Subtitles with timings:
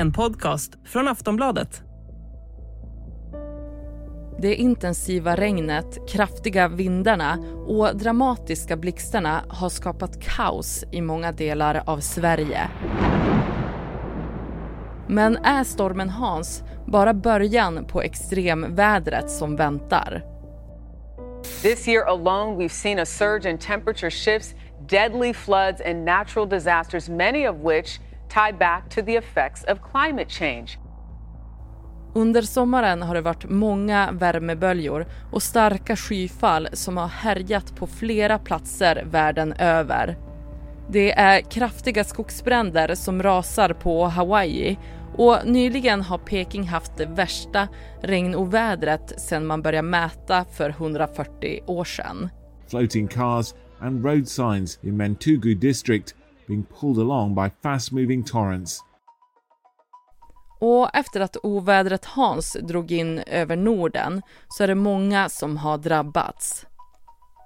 [0.00, 1.82] en podcast från Aftonbladet.
[4.38, 12.00] Det intensiva regnet, kraftiga vindarna och dramatiska blixtarna har skapat kaos i många delar av
[12.00, 12.68] Sverige.
[15.08, 20.24] Men är stormen Hans bara början på extremvädret som väntar?
[21.62, 24.54] This year alone, we've seen a surge in temperature shifts,
[24.88, 30.30] deadly floods, and natural disasters, many of which tie back to the effects of climate
[30.30, 30.78] change.
[32.14, 38.38] Under sommaren har det varit många värmeböljor och starka skyfall som har härjat på flera
[38.38, 40.18] platser världen över.
[40.88, 44.78] Det är kraftiga skogsbränder som rasar på Hawaii
[45.16, 47.68] och nyligen har Peking haft det värsta
[48.02, 52.28] regnovädret sedan man började mäta för 140 år sedan.
[52.68, 56.14] Floating cars and road signs in Mentugu district
[56.50, 58.80] being pulled along by fast moving torrents.
[60.60, 65.78] Och efter att ovädret Hans drog in över Norden så är det många som har
[65.78, 66.66] drabbats.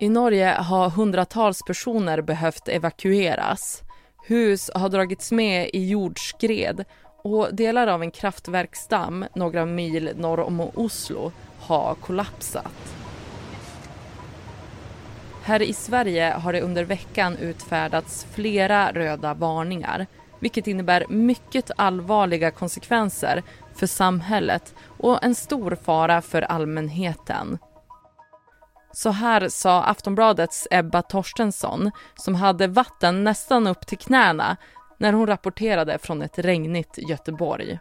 [0.00, 3.82] I Norge har hundratals personer behövt evakueras.
[4.26, 6.84] Hus har dragits med i jordskred
[7.24, 13.03] och delar av en kraftverksdamm några mil norr om Oslo har kollapsat.
[15.44, 20.06] Här i Sverige har det under veckan utfärdats flera röda varningar
[20.38, 23.42] vilket innebär mycket allvarliga konsekvenser
[23.74, 27.58] för samhället och en stor fara för allmänheten.
[28.92, 34.56] Så här sa Aftonbladets Ebba Torstensson som hade vatten nästan upp till knäna
[34.98, 37.78] när hon rapporterade från ett regnigt Göteborg.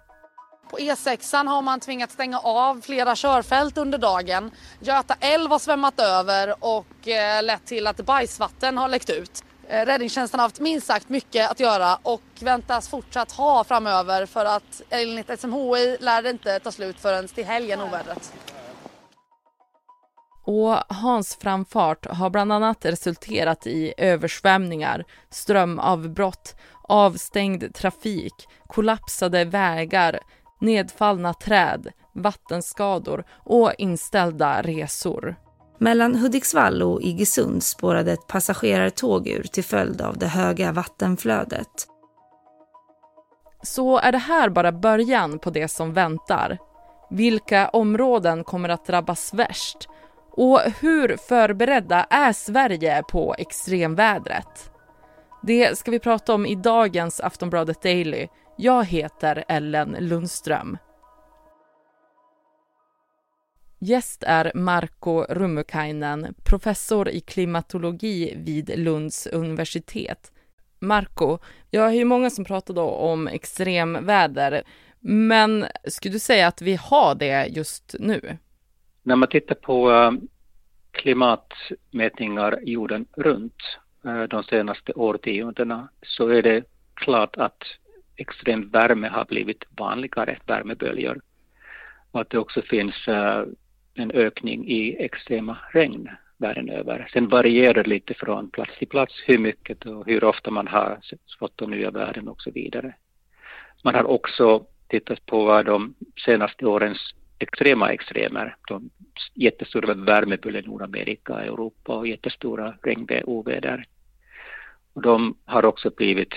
[0.73, 4.51] På E6 har man tvingats stänga av flera körfält under dagen.
[4.79, 9.43] Göta älv har svämmat över och eh, lett till att bajsvatten har läckt ut.
[9.67, 14.45] Eh, räddningstjänsten har haft minst sagt mycket att göra och väntas fortsatt ha framöver för
[14.45, 18.33] att enligt SMHI lär det inte ta slut förrän till helgen ovädret.
[20.45, 30.19] Och Hans framfart har bland annat resulterat i översvämningar, strömavbrott, avstängd trafik, kollapsade vägar,
[30.63, 35.35] nedfallna träd, vattenskador och inställda resor.
[35.77, 41.87] Mellan Hudiksvall och Iggesund spårade ett passagerartåg ur till följd av det höga vattenflödet.
[43.63, 46.57] Så är det här bara början på det som väntar?
[47.09, 49.87] Vilka områden kommer att drabbas värst?
[50.31, 54.71] Och hur förberedda är Sverige på extremvädret?
[55.41, 58.27] Det ska vi prata om i dagens Aftonbladet Daily.
[58.57, 60.77] Jag heter Ellen Lundström.
[63.79, 70.31] Gäst är Marko Rummukainen, professor i klimatologi vid Lunds universitet.
[70.79, 71.37] Marko,
[71.69, 74.63] jag har ju många som pratar då om extremväder,
[74.99, 78.37] men skulle du säga att vi har det just nu?
[79.03, 80.11] När man tittar på eh,
[80.91, 87.63] klimatmätningar jorden runt eh, de senaste årtiondena så är det klart att
[88.15, 91.21] extrem värme har blivit vanligare, värmeböljor.
[92.11, 93.43] Och att det också finns eh,
[93.93, 97.09] en ökning i extrema regn världen över.
[97.13, 100.99] Sen varierar det lite från plats till plats hur mycket och hur ofta man har
[101.39, 102.95] fått de nya värden och så vidare.
[103.83, 105.95] Man har också tittat på de
[106.25, 108.89] senaste årens extrema extremer, de
[109.33, 113.85] jättestora värmeböljor i Nordamerika, Europa och jättestora regnoväder.
[114.93, 116.33] Och de har också blivit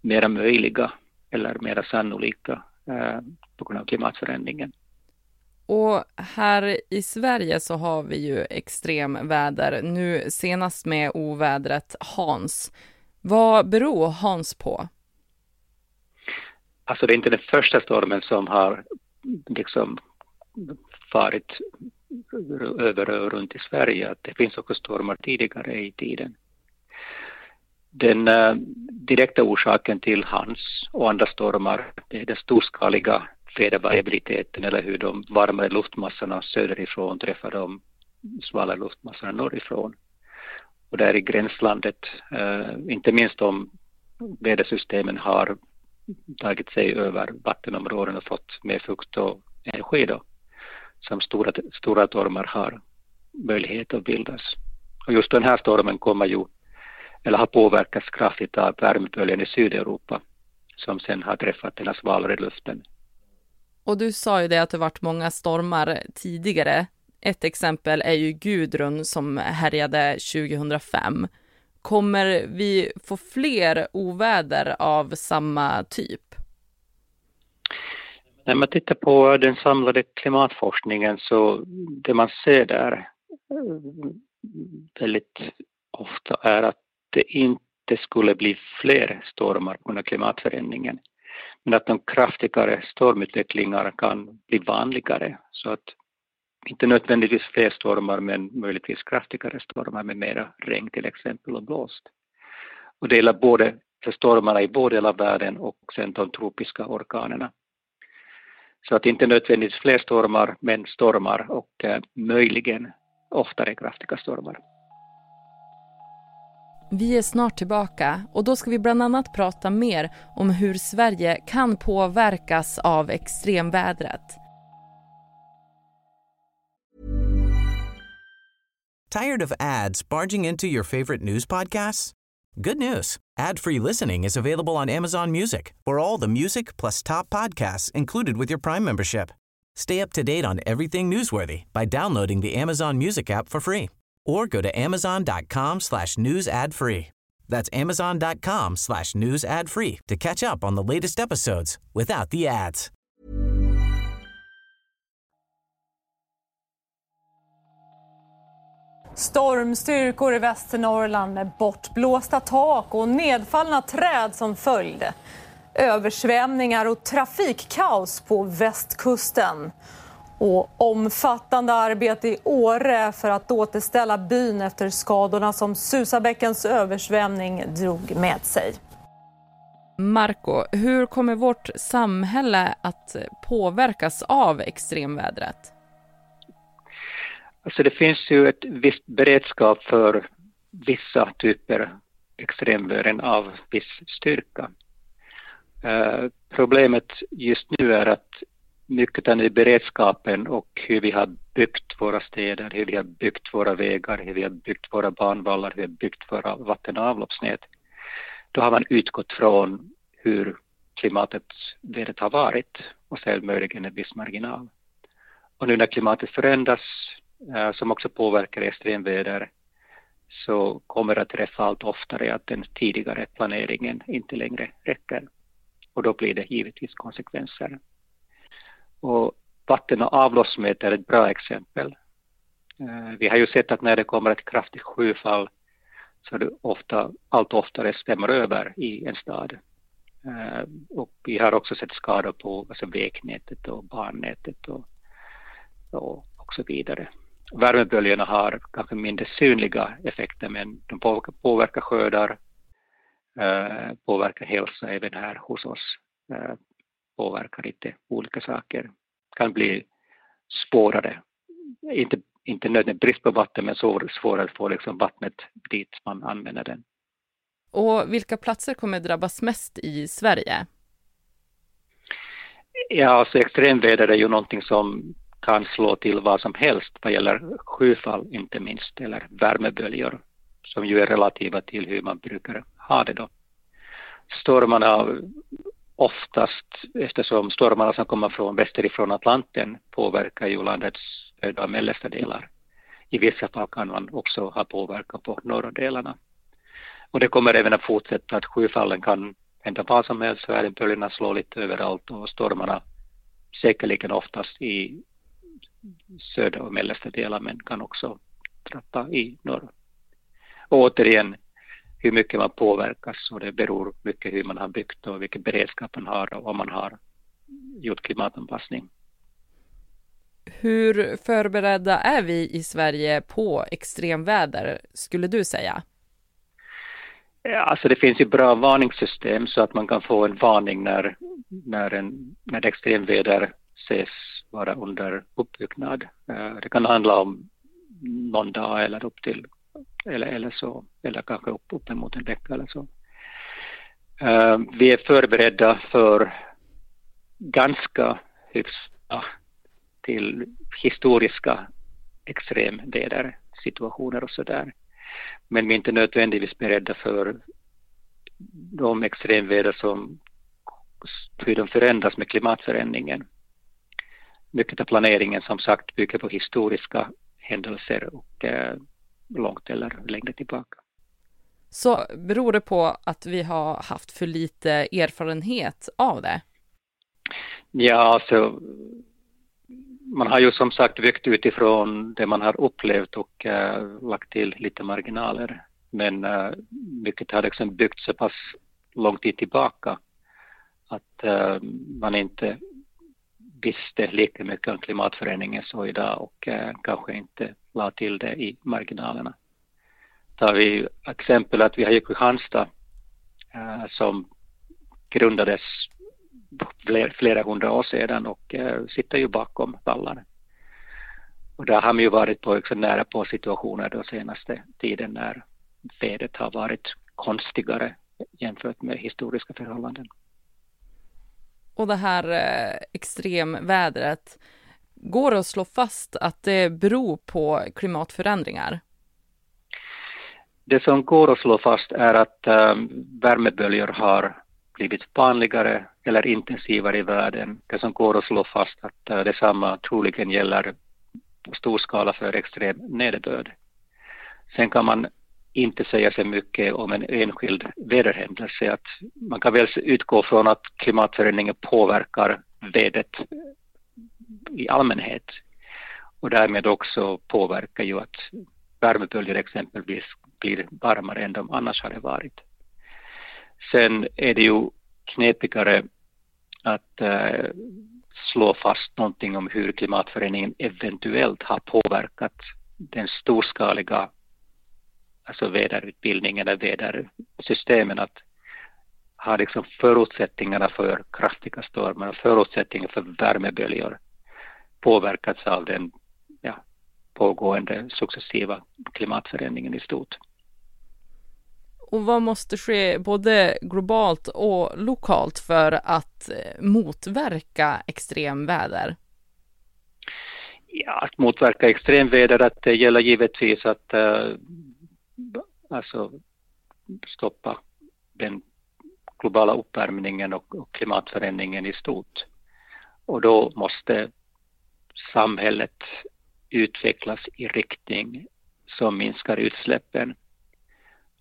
[0.00, 0.92] mera möjliga
[1.30, 3.20] eller mera sannolika eh,
[3.56, 4.72] på grund av klimatförändringen.
[5.66, 12.72] Och här i Sverige så har vi ju extremväder, nu senast med ovädret Hans.
[13.20, 14.88] Vad beror Hans på?
[16.84, 18.84] Alltså det är inte den första stormen som har
[19.48, 19.98] liksom
[21.12, 21.52] farit
[22.78, 24.14] över och runt i Sverige.
[24.22, 26.36] Det finns också stormar tidigare i tiden.
[27.90, 28.54] Den eh,
[28.90, 33.28] direkta orsaken till Hans och andra stormar är den storskaliga
[33.58, 37.80] vädervariabiliteten eller hur de varmare luftmassorna söderifrån träffar de
[38.42, 39.94] svalare luftmassorna norrifrån.
[40.90, 43.70] Och där i gränslandet, eh, inte minst om
[44.40, 45.56] vädersystemen har
[46.38, 50.22] tagit sig över vattenområden och fått mer fukt och energi då,
[51.00, 52.80] som stora, stora stormar har
[53.32, 54.40] möjlighet att bildas.
[55.06, 56.44] Och just den här stormen kommer ju,
[57.24, 60.20] eller har påverkats kraftigt av värmeböljan i Sydeuropa
[60.76, 62.82] som sen har träffat den här svalare luften.
[63.84, 66.86] Och du sa ju det att det varit många stormar tidigare.
[67.20, 71.26] Ett exempel är ju Gudrun som härjade 2005.
[71.82, 76.34] Kommer vi få fler oväder av samma typ?
[78.44, 81.62] När man tittar på den samlade klimatforskningen så
[82.04, 82.92] det man ser där
[83.50, 84.10] eh,
[85.00, 85.38] väldigt
[85.90, 86.76] ofta är att
[87.10, 90.98] det inte skulle bli fler stormar på grund av klimatförändringen.
[91.64, 95.84] Men att de kraftigare stormutvecklingar kan bli vanligare så att
[96.66, 102.08] inte nödvändigtvis fler stormar men möjligtvis kraftigare stormar med mera regn till exempel och blåst.
[102.98, 103.74] Och det gäller både
[104.04, 107.52] för stormarna i vår del av världen och sen de tropiska orkanerna.
[108.88, 112.92] Så att inte nödvändigtvis fler stormar men stormar och eh, möjligen
[113.30, 114.58] oftare kraftiga stormar.
[116.92, 121.38] Vi är snart tillbaka och då ska vi bland annat prata mer om hur Sverige
[121.46, 124.20] kan påverkas av extremvädret.
[129.10, 132.12] Tired of ads barging into your favorite news podcasts?
[132.54, 133.16] Good news.
[133.40, 135.72] Ad-free listening is available on Amazon Music.
[135.84, 139.30] For all the music plus top podcasts included with your Prime membership.
[139.76, 143.88] Stay up to date on everything newsworthy by downloading the Amazon Music app for free
[144.30, 147.06] or go to amazon.com slash news ad free.
[147.48, 152.46] That's amazon.com slash news ad free to catch up on the latest episodes without the
[152.46, 152.90] ads.
[159.14, 165.14] Stormstyrkor i Västernorrland med bortblåsta tak och nedfallna träd som följde.
[165.74, 169.72] Översvämningar och trafikkaos på västkusten
[170.40, 178.16] och omfattande arbete i Åre för att återställa byn efter skadorna som Susabäckens översvämning drog
[178.16, 178.74] med sig.
[179.98, 183.16] Marco, hur kommer vårt samhälle att
[183.48, 185.72] påverkas av extremvädret?
[187.62, 190.28] Alltså det finns ju ett visst beredskap för
[190.70, 191.94] vissa typer
[192.36, 194.70] extremväder av viss styrka.
[195.84, 198.28] Uh, problemet just nu är att
[198.90, 203.74] mycket av beredskapen och hur vi har byggt våra städer, hur vi har byggt våra
[203.74, 207.60] vägar, hur vi har byggt våra banvallar, hur vi har byggt våra vatten och avloppsnät.
[208.52, 210.56] Då har man utgått från hur
[210.94, 211.46] klimatet,
[211.80, 212.78] vädret har varit
[213.08, 214.68] och sen möjligen en viss marginal.
[215.58, 216.80] Och nu när klimatet förändras,
[217.56, 219.50] eh, som också påverkar extremväder,
[220.46, 225.28] så kommer det att träffa allt oftare att den tidigare planeringen inte längre räcker.
[225.92, 227.78] Och då blir det givetvis konsekvenser.
[229.00, 229.32] Och
[229.66, 231.96] vatten och avloppsnät är ett bra exempel.
[232.80, 235.48] Eh, vi har ju sett att när det kommer ett kraftigt skyfall
[236.22, 239.58] så det ofta, allt oftare stämmer över i en stad.
[240.26, 244.84] Eh, och vi har också sett skador på alltså vägnätet och bannätet och,
[245.92, 247.08] och, och så vidare.
[247.52, 251.00] Värmeböljorna har kanske mindre synliga effekter men de
[251.42, 252.38] påverkar, skördar,
[253.40, 255.96] eh, påverkar hälsa även här hos oss
[257.20, 258.90] påverkar lite olika saker.
[259.36, 259.84] Kan bli
[260.48, 261.22] svårare,
[261.92, 265.34] inte, inte nödvändigt brist på vatten, men svårare att få liksom vattnet
[265.70, 266.82] dit man använder den.
[267.70, 270.66] Och vilka platser kommer drabbas mest i Sverige?
[272.90, 277.58] Ja, alltså extremväder är ju någonting som kan slå till vad som helst vad gäller
[277.58, 280.20] skyfall inte minst, eller värmeböljor
[280.64, 283.28] som ju är relativa till hur man brukar ha det då.
[284.40, 285.06] Stormarna
[286.00, 291.00] oftast, eftersom stormarna som kommer från västerifrån Atlanten påverkar ju landets
[291.40, 292.48] södra och mellersta delar.
[293.10, 296.16] I vissa fall kan man också ha påverkan på norra delarna.
[297.10, 301.34] Och det kommer även att fortsätta att skyfallen kan hända vad som helst, värdenböljorna slår
[301.34, 302.82] lite överallt och stormarna
[303.62, 305.02] säkerligen oftast i
[306.34, 308.18] södra och mellersta delar men kan också
[308.70, 309.68] trappa i norr.
[310.68, 311.36] Och återigen,
[312.02, 315.96] hur mycket man påverkas och det beror mycket hur man har byggt och vilken beredskap
[315.96, 316.98] man har och om man har
[317.80, 318.88] gjort klimatanpassning.
[320.44, 325.82] Hur förberedda är vi i Sverige på extremväder, skulle du säga?
[327.42, 331.16] Ja, alltså det finns ju bra varningssystem så att man kan få en varning när,
[331.48, 334.08] när, en, när extremväder ses
[334.50, 336.02] vara under uppbyggnad.
[336.28, 337.48] Eh, det kan handla om
[338.02, 339.46] någon dag eller upp till
[340.04, 342.80] eller, eller så, eller kanske upp, uppemot en vecka eller så.
[344.22, 346.34] Uh, vi är förberedda för
[347.38, 348.18] ganska
[348.52, 349.24] hyfsat
[350.02, 350.46] till
[350.82, 351.66] historiska
[352.24, 354.72] extremvädersituationer och så där.
[355.48, 357.40] Men vi är inte nödvändigtvis beredda för
[358.72, 360.20] de extremväder som
[361.36, 363.26] hur de förändras med klimatförändringen.
[364.50, 368.76] Mycket av planeringen som sagt bygger på historiska händelser och eh,
[369.34, 370.78] långt eller längre tillbaka.
[371.70, 376.40] Så beror det på att vi har haft för lite erfarenhet av det?
[377.70, 378.60] Ja, alltså
[380.14, 384.54] man har ju som sagt byggt utifrån det man har upplevt och uh, lagt till
[384.58, 385.66] lite marginaler.
[385.90, 386.50] Men uh,
[387.02, 388.32] mycket har liksom byggt så pass
[388.94, 389.98] lång tid tillbaka
[390.88, 391.62] att uh,
[392.00, 392.58] man inte
[393.62, 398.56] visste lika mycket om klimatförändringen så idag och eh, kanske inte la till det i
[398.62, 399.34] marginalerna.
[400.36, 402.68] Tar vi exempel att vi har ju Kristianstad
[403.54, 404.28] eh, som
[405.08, 405.60] grundades
[406.86, 410.24] flera, flera hundra år sedan och eh, sitter ju bakom vallarna.
[411.56, 415.44] Och där har man ju varit på också nära på situationer då senaste tiden när
[416.00, 417.94] vädret har varit konstigare
[418.32, 420.06] jämfört med historiska förhållanden.
[421.80, 424.38] Och det här eh, extremvädret,
[424.94, 428.80] går det att slå fast att det beror på klimatförändringar?
[430.64, 432.74] Det som går att slå fast är att eh,
[433.22, 434.42] värmeböljor har
[434.74, 437.60] blivit vanligare eller intensivare i världen.
[437.66, 440.74] Det som går att slå fast att äh, detsamma troligen gäller
[441.42, 443.52] på stor skala för extrem nederbörd.
[444.56, 445.06] Sen kan man
[445.52, 448.72] inte säga så mycket om en enskild väderhändelse.
[448.72, 452.40] Att man kan väl utgå från att klimatförändringen påverkar
[452.72, 453.16] vädret
[454.50, 455.24] i allmänhet
[456.20, 458.16] och därmed också påverkar ju att
[458.80, 460.04] värmeböljor exempelvis
[460.40, 462.40] blir varmare än de annars hade varit.
[463.72, 464.70] Sen är det ju
[465.04, 465.82] knepigare
[466.62, 467.44] att äh,
[468.32, 472.36] slå fast någonting om hur klimatförändringen eventuellt har påverkat
[472.76, 474.10] den storskaliga
[475.30, 478.18] alltså väderutbildningen eller vädersystemen att
[479.16, 483.98] ha liksom förutsättningarna för kraftiga stormar och förutsättningarna för värmeböljor
[484.80, 485.90] påverkats av den
[486.40, 486.64] ja,
[487.14, 490.18] pågående successiva klimatförändringen i stort.
[491.78, 498.96] Och vad måste ske både globalt och lokalt för att eh, motverka extremväder?
[500.66, 504.36] Ja, att motverka extremväder, att det gäller givetvis att uh,
[505.70, 506.12] alltså
[507.06, 507.60] stoppa
[508.12, 508.42] den
[509.18, 512.24] globala uppvärmningen och, och klimatförändringen i stort.
[513.04, 514.10] Och då måste
[515.12, 515.82] samhället
[516.50, 518.26] utvecklas i riktning
[518.66, 520.14] som minskar utsläppen.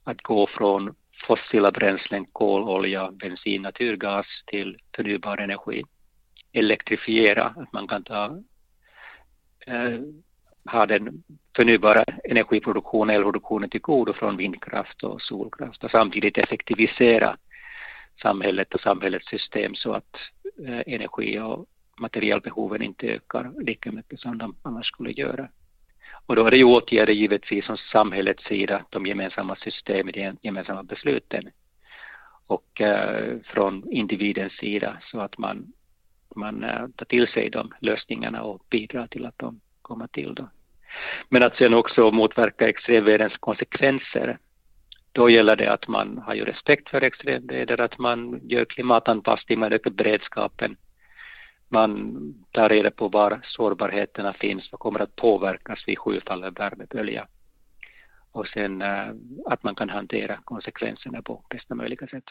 [0.03, 0.96] Att gå från
[1.27, 5.84] fossila bränslen, kol, olja, bensin, naturgas till förnybar energi.
[6.51, 8.44] Elektrifiera, att man kan ta
[9.65, 10.00] eh,
[10.66, 11.24] ha den
[11.56, 17.38] förnybara energiproduktionen, elproduktionen till godo från vindkraft och solkraft och samtidigt effektivisera
[18.22, 20.16] samhället och samhällets system så att
[20.68, 21.66] eh, energi och
[21.98, 25.50] materialbehoven inte ökar lika mycket som de annars skulle göra.
[26.25, 30.84] Och då är det ju åtgärder givetvis från samhällets sida, de gemensamma systemen, de gemensamma
[30.84, 31.50] besluten
[32.48, 35.74] och eh, från individens sida så att man,
[36.36, 40.36] man eh, tar till sig de lösningarna och bidrar till att de komma till.
[40.36, 40.50] Då.
[41.29, 44.38] Men att sen också motverka extremväderns konsekvenser.
[45.12, 49.74] Då gäller det att man har ju respekt för extremväder, att man gör klimatanpassning, man
[49.74, 50.77] ökar beredskapen.
[51.69, 52.17] Man
[52.51, 57.27] tar reda på var sårbarheterna finns, vad kommer att påverkas vid skyfall värmebölja.
[58.31, 59.10] Och sen eh,
[59.46, 62.24] att man kan hantera konsekvenserna på bästa möjliga sätt.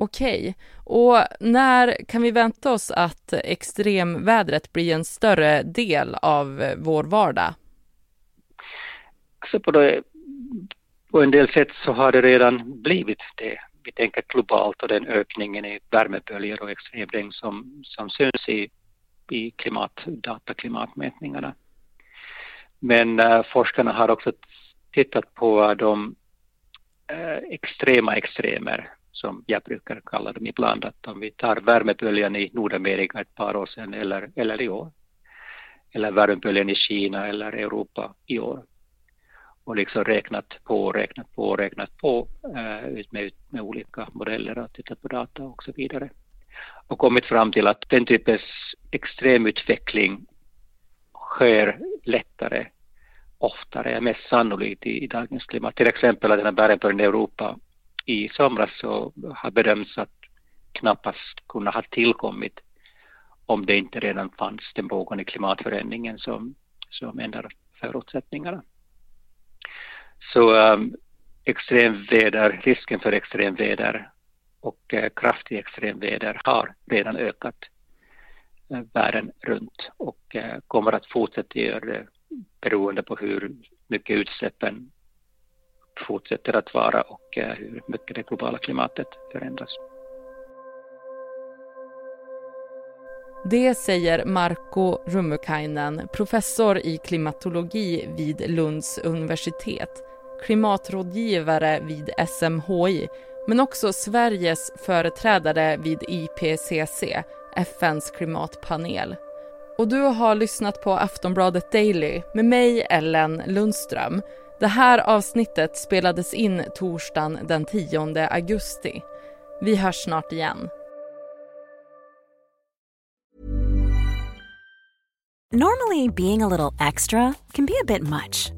[0.00, 6.76] Okej, och när kan vi vänta oss att extremvädret blir en större del av eh,
[6.78, 7.54] vår vardag?
[9.38, 10.02] Alltså på, det,
[11.10, 13.58] på en del sätt så har det redan blivit det.
[13.82, 18.70] Vi tänker globalt och den ökningen i värmeböljor och extremregn som, som syns i,
[19.30, 21.54] i klimatdata, klimatmätningarna.
[22.78, 24.32] Men äh, forskarna har också
[24.92, 26.14] tittat på de
[27.06, 32.50] äh, extrema extremer som jag brukar kalla dem ibland, att om vi tar värmeböljan i
[32.52, 34.92] Nordamerika ett par år sedan eller, eller i år,
[35.92, 38.64] eller värmeböljan i Kina eller Europa i år,
[39.64, 45.02] och liksom räknat på, räknat på, räknat på uh, med, med olika modeller och tittat
[45.02, 46.10] på data och så vidare.
[46.86, 48.42] Och kommit fram till att den typens
[48.90, 50.26] extremutveckling
[51.14, 52.66] sker lättare,
[53.38, 55.76] oftare, är mest sannolikt i, i dagens klimat.
[55.76, 57.58] Till exempel att den här bergen i Europa
[58.08, 60.14] i somras så har bedömts att
[60.72, 62.60] knappast kunna ha tillkommit
[63.46, 66.54] om det inte redan fanns den pågående klimatförändringen som,
[66.90, 67.48] som ändrar
[67.80, 68.62] förutsättningarna.
[70.32, 70.96] Så um,
[71.44, 74.10] extremväder, risken för extremväder
[74.60, 77.64] och uh, kraftig extremväder har redan ökat
[78.70, 82.06] uh, världen runt och uh, kommer att fortsätta göra det
[82.60, 84.90] beroende på hur mycket utsläppen
[86.06, 89.70] fortsätter att vara och eh, hur mycket det globala klimatet förändras.
[93.44, 100.04] Det säger Marko Rummukainen, professor i klimatologi vid Lunds universitet,
[100.42, 103.08] klimatrådgivare vid SMHI
[103.48, 107.02] men också Sveriges företrädare vid IPCC,
[107.56, 109.16] FNs klimatpanel.
[109.78, 114.22] Och du har lyssnat på Aftonbladet Daily med mig, Ellen Lundström.
[114.60, 119.02] Det här avsnittet spelades in torsdagen den 10 augusti.
[119.60, 120.68] Vi hörs snart igen.
[125.52, 128.57] Normally being a little extra can be a bit much.